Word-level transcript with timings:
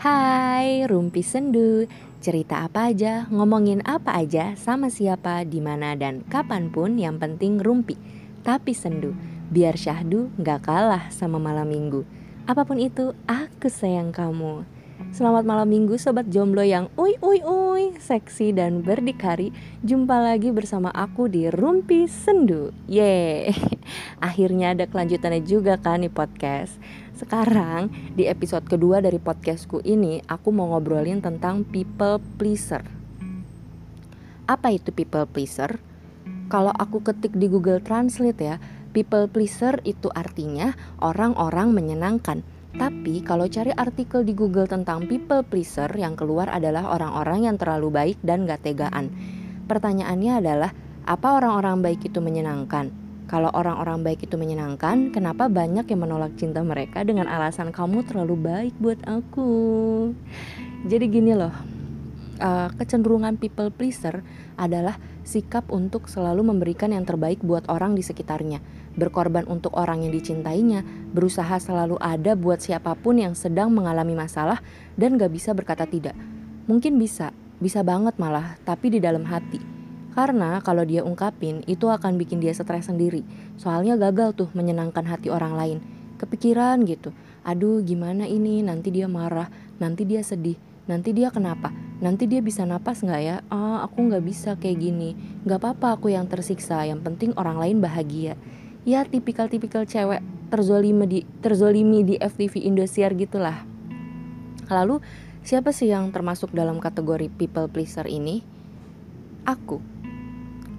Hai, 0.00 0.88
Rumpi 0.88 1.20
Sendu. 1.20 1.84
Cerita 2.24 2.64
apa 2.64 2.88
aja, 2.88 3.28
ngomongin 3.28 3.84
apa 3.84 4.16
aja, 4.16 4.56
sama 4.56 4.88
siapa, 4.88 5.44
di 5.44 5.60
mana 5.60 5.92
dan 5.92 6.24
kapan 6.24 6.72
pun 6.72 6.96
yang 6.96 7.20
penting 7.20 7.60
rumpi. 7.60 8.00
Tapi 8.40 8.72
sendu, 8.72 9.12
biar 9.52 9.76
syahdu 9.76 10.32
nggak 10.40 10.64
kalah 10.64 11.12
sama 11.12 11.36
malam 11.36 11.68
minggu. 11.68 12.08
Apa 12.48 12.64
pun 12.64 12.80
itu, 12.80 13.12
aku 13.28 13.68
sayang 13.68 14.08
kamu. 14.08 14.64
Selamat 15.12 15.44
malam 15.44 15.68
minggu 15.68 16.00
sobat 16.00 16.32
jomblo 16.32 16.64
yang 16.64 16.88
ui 16.96 17.20
ui 17.20 17.44
ui 17.44 17.96
seksi 17.96 18.52
dan 18.52 18.84
berdikari 18.84 19.48
Jumpa 19.80 20.12
lagi 20.20 20.52
bersama 20.52 20.92
aku 20.92 21.24
di 21.24 21.48
Rumpi 21.48 22.04
Sendu 22.04 22.68
Yeay 22.84 23.48
Akhirnya 24.28 24.76
ada 24.76 24.84
kelanjutannya 24.84 25.40
juga 25.40 25.80
kan 25.80 26.04
di 26.04 26.12
podcast 26.12 26.76
Sekarang 27.20 27.92
di 28.16 28.24
episode 28.24 28.64
kedua 28.64 29.04
dari 29.04 29.20
podcastku 29.20 29.84
ini 29.84 30.24
Aku 30.24 30.56
mau 30.56 30.72
ngobrolin 30.72 31.20
tentang 31.20 31.68
people 31.68 32.16
pleaser 32.40 32.80
Apa 34.48 34.72
itu 34.72 34.88
people 34.88 35.28
pleaser? 35.28 35.84
Kalau 36.48 36.72
aku 36.72 37.04
ketik 37.04 37.36
di 37.36 37.52
Google 37.52 37.84
Translate 37.84 38.40
ya 38.40 38.56
People 38.96 39.28
pleaser 39.28 39.84
itu 39.84 40.08
artinya 40.16 40.72
orang-orang 41.04 41.76
menyenangkan 41.76 42.40
tapi 42.70 43.18
kalau 43.26 43.50
cari 43.50 43.74
artikel 43.74 44.22
di 44.22 44.30
Google 44.30 44.70
tentang 44.70 45.10
people 45.10 45.42
pleaser 45.42 45.90
yang 45.98 46.14
keluar 46.14 46.46
adalah 46.46 46.94
orang-orang 46.94 47.50
yang 47.50 47.58
terlalu 47.58 47.90
baik 47.90 48.22
dan 48.22 48.46
gak 48.46 48.62
tegaan. 48.62 49.10
Pertanyaannya 49.66 50.38
adalah, 50.38 50.70
apa 51.02 51.34
orang-orang 51.34 51.82
baik 51.82 52.06
itu 52.06 52.22
menyenangkan? 52.22 52.99
Kalau 53.30 53.46
orang-orang 53.54 54.02
baik 54.02 54.26
itu 54.26 54.34
menyenangkan, 54.34 55.14
kenapa 55.14 55.46
banyak 55.46 55.86
yang 55.86 56.02
menolak 56.02 56.34
cinta 56.34 56.66
mereka 56.66 57.06
dengan 57.06 57.30
alasan 57.30 57.70
kamu 57.70 58.02
terlalu 58.02 58.34
baik 58.34 58.74
buat 58.82 58.98
aku? 59.06 59.54
Jadi 60.90 61.04
gini 61.06 61.38
loh, 61.38 61.54
uh, 62.42 62.74
kecenderungan 62.74 63.38
people 63.38 63.70
pleaser 63.70 64.26
adalah 64.58 64.98
sikap 65.22 65.70
untuk 65.70 66.10
selalu 66.10 66.42
memberikan 66.42 66.90
yang 66.90 67.06
terbaik 67.06 67.38
buat 67.46 67.70
orang 67.70 67.94
di 67.94 68.02
sekitarnya 68.02 68.58
berkorban 68.98 69.46
untuk 69.46 69.72
orang 69.78 70.02
yang 70.02 70.12
dicintainya, 70.12 70.82
berusaha 71.14 71.56
selalu 71.62 71.96
ada 72.02 72.34
buat 72.34 72.58
siapa 72.58 72.98
pun 72.98 73.22
yang 73.22 73.38
sedang 73.38 73.70
mengalami 73.70 74.18
masalah 74.18 74.58
dan 74.98 75.14
gak 75.14 75.30
bisa 75.30 75.54
berkata 75.54 75.86
tidak. 75.86 76.18
Mungkin 76.66 76.98
bisa, 76.98 77.30
bisa 77.62 77.86
banget 77.86 78.18
malah, 78.18 78.58
tapi 78.66 78.90
di 78.90 78.98
dalam 78.98 79.26
hati. 79.26 79.79
Karena 80.12 80.58
kalau 80.60 80.82
dia 80.82 81.06
ungkapin, 81.06 81.62
itu 81.70 81.86
akan 81.86 82.18
bikin 82.18 82.42
dia 82.42 82.50
stres 82.50 82.90
sendiri. 82.90 83.22
Soalnya 83.56 83.94
gagal 83.94 84.34
tuh 84.34 84.48
menyenangkan 84.52 85.06
hati 85.06 85.30
orang 85.30 85.54
lain. 85.54 85.78
Kepikiran 86.20 86.84
gitu, 86.84 87.16
aduh 87.46 87.80
gimana 87.80 88.28
ini, 88.28 88.60
nanti 88.60 88.92
dia 88.92 89.08
marah, 89.08 89.48
nanti 89.80 90.04
dia 90.04 90.20
sedih, 90.20 90.60
nanti 90.84 91.16
dia 91.16 91.32
kenapa, 91.32 91.72
nanti 92.04 92.28
dia 92.28 92.44
bisa 92.44 92.68
napas 92.68 93.00
nggak 93.00 93.22
ya? 93.24 93.36
Ah, 93.48 93.80
aku 93.88 94.04
nggak 94.04 94.24
bisa 94.28 94.50
kayak 94.60 94.84
gini, 94.84 95.16
nggak 95.48 95.64
apa-apa 95.64 95.96
aku 95.96 96.12
yang 96.12 96.28
tersiksa, 96.28 96.84
yang 96.84 97.00
penting 97.00 97.32
orang 97.40 97.56
lain 97.56 97.80
bahagia 97.80 98.36
ya 98.88 99.04
tipikal-tipikal 99.04 99.84
cewek 99.84 100.24
terzolimi 100.48 101.04
di 101.04 101.20
terzolimi 101.44 102.00
di 102.04 102.14
FTV 102.16 102.64
Indosiar 102.64 103.12
gitulah. 103.12 103.62
Lalu 104.70 105.02
siapa 105.44 105.74
sih 105.74 105.92
yang 105.92 106.08
termasuk 106.14 106.54
dalam 106.54 106.80
kategori 106.80 107.28
people 107.28 107.68
pleaser 107.68 108.08
ini? 108.08 108.40
Aku. 109.44 109.99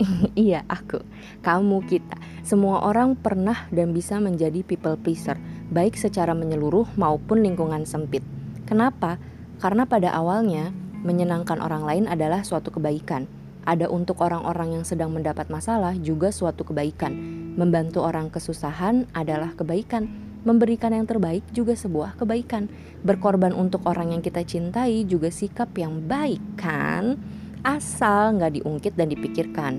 iya, 0.37 0.65
aku. 0.67 1.01
Kamu 1.45 1.85
kita. 1.85 2.17
Semua 2.41 2.81
orang 2.85 3.13
pernah 3.13 3.69
dan 3.69 3.93
bisa 3.93 4.17
menjadi 4.17 4.65
people 4.65 4.97
pleaser, 4.97 5.37
baik 5.69 5.97
secara 5.97 6.33
menyeluruh 6.33 6.89
maupun 6.97 7.45
lingkungan 7.45 7.85
sempit. 7.85 8.25
Kenapa? 8.65 9.21
Karena 9.61 9.85
pada 9.85 10.11
awalnya 10.15 10.73
menyenangkan 11.01 11.61
orang 11.61 11.85
lain 11.85 12.05
adalah 12.09 12.41
suatu 12.41 12.73
kebaikan 12.73 13.29
ada 13.61 13.85
untuk 13.89 14.25
orang-orang 14.25 14.81
yang 14.81 14.85
sedang 14.85 15.13
mendapat 15.13 15.49
masalah 15.53 15.93
juga 15.93 16.33
suatu 16.33 16.65
kebaikan. 16.65 17.13
Membantu 17.53 18.01
orang 18.01 18.33
kesusahan 18.33 19.05
adalah 19.13 19.53
kebaikan. 19.53 20.09
Memberikan 20.41 20.89
yang 20.89 21.05
terbaik 21.05 21.45
juga 21.53 21.77
sebuah 21.77 22.17
kebaikan. 22.17 22.65
Berkorban 23.05 23.53
untuk 23.53 23.85
orang 23.85 24.17
yang 24.17 24.25
kita 24.25 24.41
cintai 24.41 25.05
juga 25.05 25.29
sikap 25.29 25.69
yang 25.77 26.01
baik 26.09 26.41
kan? 26.57 27.21
Asal 27.61 28.41
nggak 28.41 28.61
diungkit 28.61 28.93
dan 28.97 29.13
dipikirkan. 29.13 29.73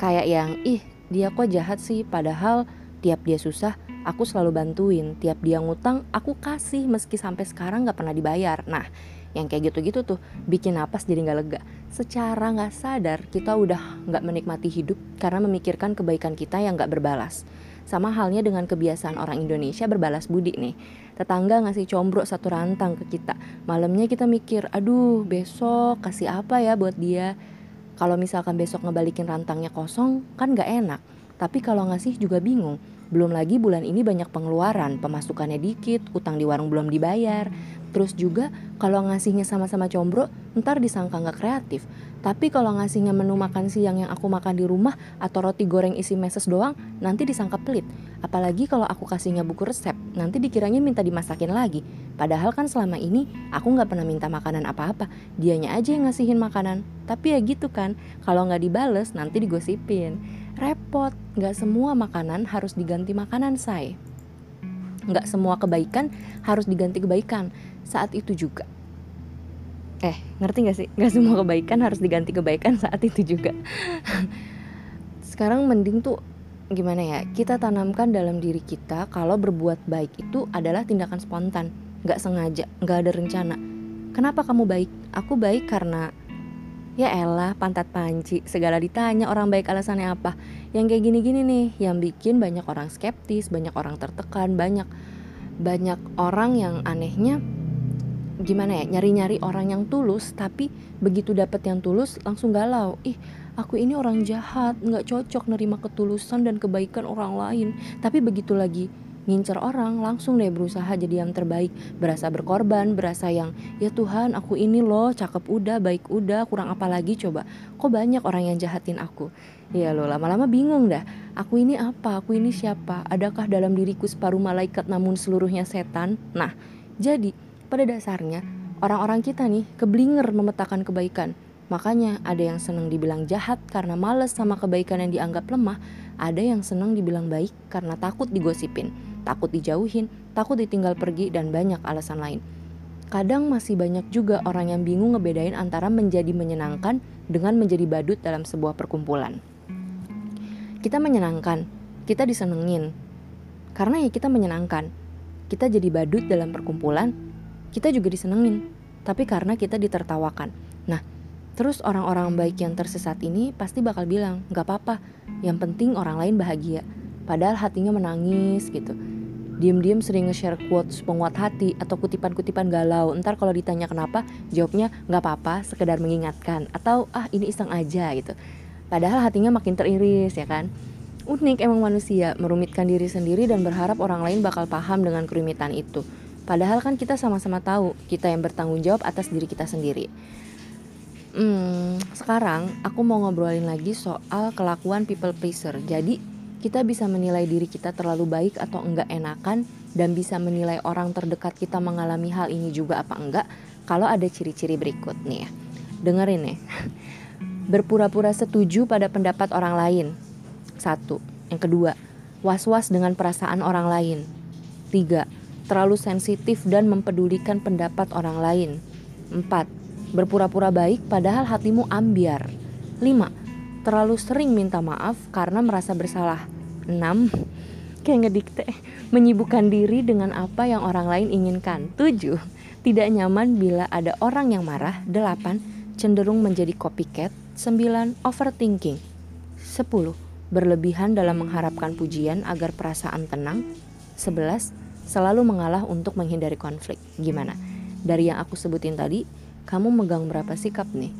Kayak 0.00 0.26
yang, 0.26 0.50
ih 0.64 0.80
dia 1.12 1.28
kok 1.28 1.52
jahat 1.52 1.76
sih 1.76 2.02
padahal 2.08 2.64
tiap 3.04 3.20
dia 3.22 3.36
susah 3.36 3.76
aku 4.08 4.24
selalu 4.24 4.50
bantuin. 4.56 5.12
Tiap 5.20 5.44
dia 5.44 5.60
ngutang 5.60 6.08
aku 6.08 6.40
kasih 6.40 6.88
meski 6.88 7.20
sampai 7.20 7.44
sekarang 7.44 7.84
nggak 7.84 8.00
pernah 8.00 8.16
dibayar. 8.16 8.64
Nah 8.64 8.88
yang 9.34 9.50
kayak 9.50 9.74
gitu-gitu 9.74 10.06
tuh 10.06 10.18
bikin 10.46 10.78
napas 10.78 11.04
jadi 11.04 11.26
nggak 11.26 11.38
lega 11.42 11.60
secara 11.90 12.54
nggak 12.54 12.70
sadar 12.70 13.26
kita 13.28 13.58
udah 13.58 14.06
nggak 14.06 14.22
menikmati 14.22 14.70
hidup 14.70 14.96
karena 15.18 15.42
memikirkan 15.42 15.98
kebaikan 15.98 16.38
kita 16.38 16.62
yang 16.62 16.78
nggak 16.78 16.88
berbalas 16.88 17.42
sama 17.84 18.12
halnya 18.12 18.40
dengan 18.40 18.64
kebiasaan 18.64 19.20
orang 19.20 19.44
Indonesia 19.44 19.84
berbalas 19.84 20.28
budi 20.28 20.56
nih. 20.56 20.74
Tetangga 21.14 21.62
ngasih 21.62 21.86
combro 21.86 22.24
satu 22.24 22.50
rantang 22.50 22.96
ke 22.98 23.06
kita. 23.16 23.36
Malamnya 23.68 24.08
kita 24.10 24.24
mikir 24.26 24.66
aduh 24.72 25.22
besok 25.22 26.00
kasih 26.02 26.32
apa 26.32 26.64
ya 26.64 26.74
buat 26.74 26.96
dia? 26.96 27.36
Kalau 27.94 28.18
misalkan 28.18 28.58
besok 28.58 28.82
ngebalikin 28.82 29.28
rantangnya 29.28 29.70
kosong 29.70 30.26
kan 30.34 30.56
nggak 30.56 30.66
enak. 30.66 31.00
Tapi 31.38 31.62
kalau 31.62 31.86
ngasih 31.86 32.18
juga 32.18 32.42
bingung 32.42 32.80
belum 33.14 33.30
lagi 33.30 33.62
bulan 33.62 33.86
ini 33.86 34.02
banyak 34.02 34.26
pengeluaran, 34.34 34.98
pemasukannya 34.98 35.62
dikit, 35.62 36.02
utang 36.10 36.34
di 36.34 36.42
warung 36.42 36.66
belum 36.66 36.90
dibayar. 36.90 37.46
Terus 37.94 38.10
juga 38.18 38.50
kalau 38.82 39.06
ngasihnya 39.06 39.46
sama-sama 39.46 39.86
combro, 39.86 40.26
ntar 40.58 40.82
disangka 40.82 41.22
nggak 41.22 41.38
kreatif. 41.38 41.86
Tapi 42.26 42.50
kalau 42.50 42.74
ngasihnya 42.74 43.14
menu 43.14 43.38
makan 43.38 43.70
siang 43.70 44.02
yang 44.02 44.10
aku 44.10 44.26
makan 44.26 44.58
di 44.58 44.66
rumah 44.66 44.98
atau 45.22 45.46
roti 45.46 45.62
goreng 45.62 45.94
isi 45.94 46.18
meses 46.18 46.50
doang, 46.50 46.74
nanti 46.98 47.22
disangka 47.22 47.54
pelit. 47.62 47.86
Apalagi 48.24 48.66
kalau 48.66 48.88
aku 48.88 49.06
kasihnya 49.06 49.46
buku 49.46 49.68
resep, 49.68 49.94
nanti 50.16 50.40
dikiranya 50.42 50.80
minta 50.80 51.04
dimasakin 51.04 51.52
lagi. 51.54 51.86
Padahal 52.18 52.50
kan 52.50 52.66
selama 52.66 52.98
ini 52.98 53.30
aku 53.54 53.68
nggak 53.76 53.92
pernah 53.92 54.08
minta 54.08 54.26
makanan 54.26 54.64
apa-apa, 54.66 55.06
dianya 55.38 55.76
aja 55.76 55.94
yang 55.94 56.08
ngasihin 56.08 56.40
makanan. 56.40 56.82
Tapi 57.04 57.36
ya 57.36 57.38
gitu 57.44 57.70
kan, 57.70 57.94
kalau 58.24 58.48
nggak 58.48 58.64
dibales 58.64 59.12
nanti 59.14 59.38
digosipin. 59.38 60.43
Repot, 60.54 61.10
nggak 61.34 61.54
semua 61.58 61.98
makanan 61.98 62.46
harus 62.46 62.78
diganti 62.78 63.10
makanan 63.10 63.58
say. 63.58 63.98
Nggak 65.02 65.26
semua 65.26 65.58
kebaikan 65.58 66.14
harus 66.46 66.70
diganti 66.70 67.02
kebaikan. 67.02 67.50
Saat 67.82 68.14
itu 68.14 68.32
juga. 68.32 68.64
Eh, 70.04 70.14
ngerti 70.38 70.58
gak 70.68 70.76
sih? 70.76 70.88
Nggak 70.94 71.12
semua 71.16 71.34
kebaikan 71.42 71.78
harus 71.80 71.98
diganti 71.98 72.30
kebaikan 72.30 72.76
saat 72.76 73.00
itu 73.02 73.24
juga. 73.24 73.50
Sekarang 75.30 75.64
mending 75.64 76.04
tuh 76.04 76.20
gimana 76.70 77.02
ya? 77.02 77.20
Kita 77.24 77.56
tanamkan 77.56 78.12
dalam 78.14 78.38
diri 78.38 78.60
kita 78.60 79.08
kalau 79.08 79.40
berbuat 79.40 79.88
baik 79.88 80.28
itu 80.28 80.46
adalah 80.52 80.84
tindakan 80.84 81.18
spontan, 81.18 81.72
nggak 82.04 82.20
sengaja, 82.20 82.68
nggak 82.84 82.98
ada 83.04 83.10
rencana. 83.10 83.56
Kenapa 84.14 84.46
kamu 84.46 84.62
baik? 84.68 84.90
Aku 85.16 85.34
baik 85.34 85.66
karena 85.66 86.14
Ya 86.94 87.10
elah, 87.10 87.58
pantat 87.58 87.90
panci, 87.90 88.46
segala 88.46 88.78
ditanya 88.78 89.26
orang 89.26 89.50
baik 89.50 89.66
alasannya 89.66 90.14
apa. 90.14 90.38
Yang 90.70 90.94
kayak 90.94 91.02
gini-gini 91.10 91.40
nih, 91.42 91.66
yang 91.82 91.98
bikin 91.98 92.38
banyak 92.38 92.62
orang 92.70 92.86
skeptis, 92.86 93.50
banyak 93.50 93.74
orang 93.74 93.98
tertekan, 93.98 94.54
banyak 94.54 94.86
banyak 95.58 95.98
orang 96.18 96.58
yang 96.58 96.74
anehnya 96.82 97.38
gimana 98.42 98.82
ya 98.82 98.98
nyari-nyari 98.98 99.38
orang 99.46 99.70
yang 99.70 99.82
tulus 99.86 100.34
tapi 100.34 100.66
begitu 100.98 101.30
dapat 101.30 101.62
yang 101.70 101.78
tulus 101.78 102.18
langsung 102.26 102.50
galau 102.50 102.98
ih 103.06 103.14
aku 103.54 103.78
ini 103.78 103.94
orang 103.94 104.26
jahat 104.26 104.74
nggak 104.82 105.06
cocok 105.06 105.46
nerima 105.46 105.78
ketulusan 105.78 106.42
dan 106.42 106.58
kebaikan 106.58 107.06
orang 107.06 107.38
lain 107.38 107.68
tapi 108.02 108.18
begitu 108.18 108.58
lagi 108.58 108.90
ngincer 109.24 109.56
orang 109.56 110.00
langsung 110.04 110.36
deh 110.36 110.52
berusaha 110.52 110.88
jadi 110.96 111.24
yang 111.24 111.32
terbaik. 111.32 111.72
Berasa 111.96 112.28
berkorban 112.28 112.92
berasa 112.92 113.32
yang 113.32 113.56
ya 113.80 113.88
Tuhan 113.88 114.36
aku 114.36 114.56
ini 114.56 114.84
loh 114.84 115.12
cakep 115.12 115.44
udah 115.48 115.76
baik 115.80 116.08
udah 116.12 116.44
kurang 116.48 116.68
apa 116.68 116.86
lagi 116.88 117.16
coba? 117.16 117.48
Kok 117.80 117.90
banyak 117.90 118.22
orang 118.24 118.52
yang 118.52 118.56
jahatin 118.60 119.00
aku? 119.00 119.32
Ya 119.72 119.96
lo 119.96 120.04
lama-lama 120.04 120.44
bingung 120.44 120.92
dah. 120.92 121.02
Aku 121.34 121.58
ini 121.58 121.74
apa? 121.74 122.20
Aku 122.20 122.36
ini 122.36 122.52
siapa? 122.52 123.02
Adakah 123.08 123.48
dalam 123.48 123.72
diriku 123.72 124.04
separuh 124.04 124.40
malaikat 124.40 124.86
namun 124.86 125.16
seluruhnya 125.16 125.64
setan? 125.64 126.20
Nah 126.36 126.52
jadi 127.00 127.32
pada 127.72 127.88
dasarnya 127.88 128.44
orang-orang 128.84 129.24
kita 129.24 129.48
nih 129.48 129.64
keblinger 129.80 130.28
memetakan 130.30 130.84
kebaikan. 130.84 131.32
Makanya 131.72 132.20
ada 132.28 132.44
yang 132.44 132.60
senang 132.60 132.92
dibilang 132.92 133.24
jahat 133.24 133.56
karena 133.72 133.96
males 133.96 134.36
sama 134.36 134.60
kebaikan 134.60 135.00
yang 135.00 135.08
dianggap 135.08 135.48
lemah, 135.48 135.80
ada 136.20 136.38
yang 136.44 136.60
senang 136.60 136.92
dibilang 136.92 137.32
baik 137.32 137.50
karena 137.72 137.96
takut 137.96 138.28
digosipin 138.28 138.92
takut 139.24 139.48
dijauhin, 139.48 140.06
takut 140.36 140.60
ditinggal 140.60 140.94
pergi, 140.94 141.32
dan 141.32 141.50
banyak 141.50 141.80
alasan 141.82 142.20
lain. 142.20 142.40
Kadang 143.08 143.48
masih 143.48 143.74
banyak 143.74 144.08
juga 144.12 144.44
orang 144.44 144.70
yang 144.70 144.82
bingung 144.84 145.16
ngebedain 145.16 145.56
antara 145.56 145.88
menjadi 145.88 146.30
menyenangkan 146.30 147.02
dengan 147.26 147.56
menjadi 147.56 147.88
badut 147.88 148.20
dalam 148.20 148.44
sebuah 148.44 148.76
perkumpulan. 148.76 149.40
Kita 150.84 151.00
menyenangkan, 151.00 151.64
kita 152.04 152.28
disenengin, 152.28 152.92
karena 153.72 154.04
ya 154.04 154.12
kita 154.12 154.28
menyenangkan. 154.28 154.92
Kita 155.48 155.68
jadi 155.68 155.88
badut 155.92 156.24
dalam 156.24 156.52
perkumpulan, 156.52 157.12
kita 157.74 157.90
juga 157.90 158.06
disenengin 158.14 158.70
tapi 159.02 159.26
karena 159.26 159.58
kita 159.58 159.76
ditertawakan 159.76 160.54
nah 160.86 161.02
terus 161.58 161.82
orang-orang 161.82 162.38
baik 162.38 162.62
yang 162.62 162.78
tersesat 162.78 163.18
ini 163.26 163.50
pasti 163.50 163.82
bakal 163.82 164.06
bilang 164.06 164.46
nggak 164.54 164.64
apa-apa 164.64 165.02
yang 165.42 165.58
penting 165.58 165.98
orang 165.98 166.22
lain 166.22 166.38
bahagia 166.38 166.86
padahal 167.26 167.58
hatinya 167.58 167.90
menangis 167.90 168.70
gitu 168.70 168.94
Diam-diam 169.54 170.02
sering 170.02 170.26
nge-share 170.26 170.58
quotes 170.66 170.98
penguat 171.06 171.38
hati 171.38 171.78
atau 171.78 171.94
kutipan-kutipan 171.94 172.66
galau. 172.66 173.14
Ntar 173.14 173.38
kalau 173.38 173.54
ditanya 173.54 173.86
kenapa, 173.86 174.26
jawabnya 174.50 174.90
nggak 175.06 175.22
apa-apa, 175.22 175.62
sekedar 175.62 176.02
mengingatkan. 176.02 176.66
Atau 176.74 177.06
ah 177.14 177.30
ini 177.30 177.46
iseng 177.46 177.70
aja 177.70 178.10
gitu. 178.18 178.34
Padahal 178.90 179.22
hatinya 179.22 179.54
makin 179.54 179.78
teriris 179.78 180.34
ya 180.34 180.46
kan. 180.46 180.70
Unik 181.24 181.64
emang 181.64 181.80
manusia, 181.80 182.36
merumitkan 182.36 182.84
diri 182.84 183.08
sendiri 183.08 183.48
dan 183.48 183.64
berharap 183.64 183.96
orang 184.02 184.20
lain 184.20 184.44
bakal 184.44 184.68
paham 184.68 185.00
dengan 185.06 185.24
kerumitan 185.24 185.72
itu. 185.72 186.04
Padahal 186.44 186.84
kan 186.84 187.00
kita 187.00 187.16
sama-sama 187.16 187.64
tahu, 187.64 187.96
kita 188.12 188.28
yang 188.28 188.44
bertanggung 188.44 188.84
jawab 188.84 189.00
atas 189.00 189.32
diri 189.32 189.48
kita 189.48 189.64
sendiri. 189.64 190.12
Hmm, 191.34 191.96
sekarang 192.12 192.68
aku 192.84 193.00
mau 193.02 193.24
ngobrolin 193.24 193.64
lagi 193.64 193.96
soal 193.96 194.52
kelakuan 194.52 195.08
people 195.08 195.32
pleaser. 195.32 195.80
Jadi 195.82 196.33
kita 196.64 196.80
bisa 196.80 197.04
menilai 197.04 197.44
diri 197.44 197.68
kita 197.68 197.92
terlalu 197.92 198.24
baik 198.24 198.56
atau 198.56 198.80
enggak 198.80 199.04
enakan 199.12 199.68
dan 199.92 200.16
bisa 200.16 200.40
menilai 200.40 200.80
orang 200.80 201.12
terdekat 201.12 201.52
kita 201.52 201.76
mengalami 201.76 202.32
hal 202.32 202.48
ini 202.48 202.72
juga 202.72 203.04
apa 203.04 203.20
enggak 203.20 203.44
kalau 203.84 204.08
ada 204.08 204.24
ciri-ciri 204.24 204.80
berikut 204.80 205.12
nih 205.28 205.44
ya. 205.44 205.48
Dengerin 206.00 206.40
nih. 206.40 206.58
Berpura-pura 207.72 208.32
setuju 208.32 208.88
pada 208.88 209.12
pendapat 209.12 209.52
orang 209.52 209.76
lain. 209.76 210.06
Satu. 210.80 211.20
Yang 211.52 211.68
kedua, 211.68 211.92
was-was 212.40 212.88
dengan 212.88 213.12
perasaan 213.12 213.60
orang 213.60 213.84
lain. 213.84 214.18
Tiga, 214.88 215.28
terlalu 215.68 216.00
sensitif 216.00 216.64
dan 216.64 216.88
mempedulikan 216.88 217.60
pendapat 217.60 218.08
orang 218.16 218.40
lain. 218.40 218.70
Empat, 219.28 219.68
berpura-pura 220.16 220.72
baik 220.72 221.12
padahal 221.12 221.44
hatimu 221.44 221.92
ambiar. 221.92 222.48
Lima, 223.04 223.28
terlalu 223.84 224.16
sering 224.16 224.56
minta 224.56 224.80
maaf 224.80 225.20
karena 225.28 225.60
merasa 225.60 225.92
bersalah. 225.92 226.53
6. 226.86 227.32
Kayak 228.04 228.20
ngedikte, 228.28 228.66
menyibukkan 229.16 229.72
diri 229.72 230.04
dengan 230.04 230.36
apa 230.36 230.68
yang 230.68 230.84
orang 230.84 231.08
lain 231.08 231.28
inginkan. 231.32 231.88
7. 231.96 232.36
Tidak 232.84 233.08
nyaman 233.08 233.56
bila 233.56 233.88
ada 233.88 234.12
orang 234.20 234.52
yang 234.52 234.68
marah. 234.68 235.00
8. 235.08 235.96
Cenderung 235.96 236.44
menjadi 236.44 236.76
copycat. 236.76 237.32
9. 237.56 238.20
Overthinking. 238.20 239.00
10. 239.56 240.12
Berlebihan 240.52 241.16
dalam 241.16 241.40
mengharapkan 241.40 241.96
pujian 241.96 242.44
agar 242.44 242.76
perasaan 242.76 243.24
tenang. 243.24 243.64
11. 244.20 244.76
Selalu 245.08 245.40
mengalah 245.40 245.88
untuk 245.88 246.20
menghindari 246.20 246.60
konflik. 246.60 247.00
Gimana? 247.16 247.56
Dari 248.04 248.28
yang 248.28 248.36
aku 248.36 248.52
sebutin 248.52 249.00
tadi, 249.00 249.24
kamu 249.64 249.88
megang 249.88 250.28
berapa 250.28 250.52
sikap 250.52 250.84
nih? 250.92 251.12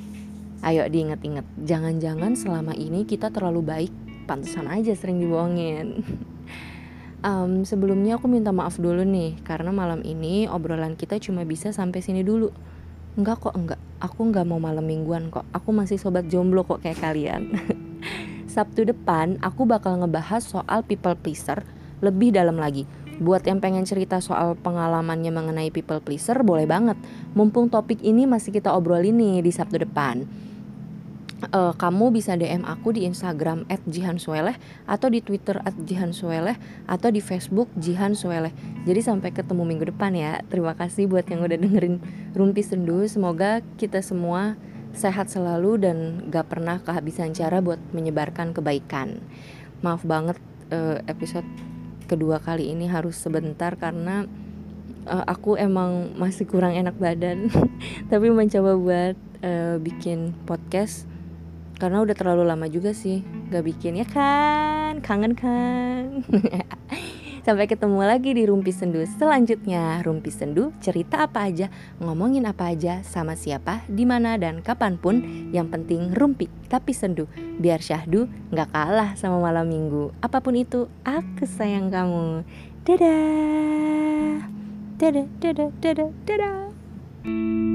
Ayo 0.61 0.85
diinget-inget, 0.89 1.49
jangan-jangan 1.65 2.37
selama 2.37 2.77
ini 2.77 3.09
kita 3.09 3.33
terlalu 3.33 3.61
baik 3.65 3.93
pantesan 4.25 4.67
aja 4.67 4.97
sering 4.97 5.21
dibohongin. 5.21 6.03
Um, 7.25 7.65
sebelumnya 7.65 8.21
aku 8.21 8.29
minta 8.29 8.53
maaf 8.53 8.77
dulu 8.77 9.01
nih 9.01 9.41
karena 9.49 9.73
malam 9.73 10.05
ini 10.05 10.45
obrolan 10.45 10.93
kita 10.93 11.17
cuma 11.17 11.41
bisa 11.49 11.73
sampai 11.73 12.05
sini 12.05 12.21
dulu. 12.21 12.53
Enggak 13.17 13.41
kok 13.41 13.57
enggak. 13.57 13.81
Aku 13.97 14.29
enggak 14.29 14.45
mau 14.45 14.61
malam 14.61 14.85
mingguan 14.85 15.33
kok. 15.33 15.49
Aku 15.57 15.73
masih 15.73 15.97
sobat 15.97 16.29
jomblo 16.29 16.69
kok 16.69 16.85
kayak 16.85 17.01
kalian. 17.01 17.49
Sabtu 18.55 18.85
depan 18.85 19.41
aku 19.41 19.65
bakal 19.65 20.05
ngebahas 20.05 20.45
soal 20.45 20.85
people 20.85 21.17
pleaser 21.17 21.65
lebih 22.05 22.37
dalam 22.37 22.61
lagi. 22.61 22.85
Buat 23.17 23.49
yang 23.49 23.63
pengen 23.65 23.89
cerita 23.89 24.21
soal 24.21 24.53
pengalamannya 24.61 25.33
mengenai 25.33 25.73
people 25.73 26.05
pleaser 26.05 26.45
boleh 26.45 26.69
banget. 26.69 27.01
Mumpung 27.33 27.73
topik 27.73 28.05
ini 28.05 28.29
masih 28.29 28.53
kita 28.53 28.75
obrolin 28.77 29.17
nih 29.17 29.41
di 29.41 29.49
Sabtu 29.49 29.81
depan 29.81 30.29
uh, 31.51 31.75
kamu 31.75 32.15
bisa 32.15 32.39
DM 32.39 32.63
aku 32.65 32.95
di 32.95 33.05
Instagram 33.05 33.69
@jihansueleh 33.89 34.57
atau 34.89 35.09
di 35.11 35.21
Twitter 35.21 35.61
@jihansueleh 35.65 36.57
atau 36.87 37.09
di 37.11 37.21
Facebook 37.21 37.69
Jihan 37.77 38.17
Sueleh. 38.17 38.53
Jadi 38.85 39.01
sampai 39.01 39.35
ketemu 39.35 39.63
minggu 39.67 39.91
depan 39.91 40.15
ya. 40.15 40.41
Terima 40.49 40.73
kasih 40.79 41.11
buat 41.11 41.27
yang 41.29 41.45
udah 41.45 41.59
dengerin 41.59 42.01
Rumpi 42.33 42.63
Sendu. 42.63 43.05
Semoga 43.11 43.61
kita 43.77 44.01
semua 44.01 44.57
sehat 44.95 45.27
selalu 45.29 45.83
dan 45.83 45.97
gak 46.31 46.55
pernah 46.55 46.79
kehabisan 46.79 47.35
cara 47.35 47.59
buat 47.59 47.83
menyebarkan 47.91 48.55
kebaikan. 48.55 49.19
Maaf 49.83 50.07
banget 50.07 50.39
uh, 50.71 51.03
episode 51.11 51.47
kedua 52.07 52.39
kali 52.39 52.71
ini 52.71 52.87
harus 52.87 53.19
sebentar 53.19 53.75
karena 53.75 54.29
uh, 55.09 55.25
aku 55.25 55.57
emang 55.57 56.13
masih 56.17 56.45
kurang 56.45 56.77
enak 56.77 56.97
badan 56.97 57.49
tapi 58.13 58.29
mencoba 58.29 58.77
buat 58.77 59.17
uh, 59.41 59.77
bikin 59.81 60.37
podcast 60.45 61.09
karena 61.79 62.03
udah 62.03 62.15
terlalu 62.15 62.47
lama 62.47 62.67
juga 62.71 62.95
sih 62.95 63.23
gak 63.51 63.65
bikin 63.67 64.01
ya 64.01 64.07
kan 64.07 65.03
kangen 65.03 65.35
kan 65.35 66.25
Sampai 67.45 67.69
ketemu 67.69 68.01
lagi 68.01 68.33
di 68.33 68.49
Rumpi 68.49 68.73
Sendu 68.73 69.05
selanjutnya. 69.05 70.01
Rumpi 70.01 70.33
Sendu 70.33 70.73
cerita 70.81 71.29
apa 71.29 71.45
aja, 71.45 71.69
ngomongin 72.01 72.49
apa 72.49 72.73
aja, 72.73 73.05
sama 73.05 73.37
siapa, 73.37 73.85
di 73.85 74.09
mana 74.09 74.41
dan 74.41 74.65
kapan 74.65 74.97
pun. 74.97 75.21
Yang 75.53 75.77
penting 75.77 76.17
rumpi 76.17 76.49
tapi 76.73 76.97
sendu. 76.97 77.29
Biar 77.61 77.85
syahdu 77.85 78.33
nggak 78.49 78.73
kalah 78.73 79.13
sama 79.21 79.45
malam 79.45 79.69
minggu. 79.69 80.17
Apa 80.25 80.41
pun 80.41 80.57
itu, 80.57 80.89
aku 81.05 81.45
sayang 81.45 81.93
kamu. 81.93 82.49
Dadah. 82.89 84.49
Dadah, 84.97 85.29
dadah, 85.45 85.71
dadah, 85.85 86.11
dadah. 86.25 87.74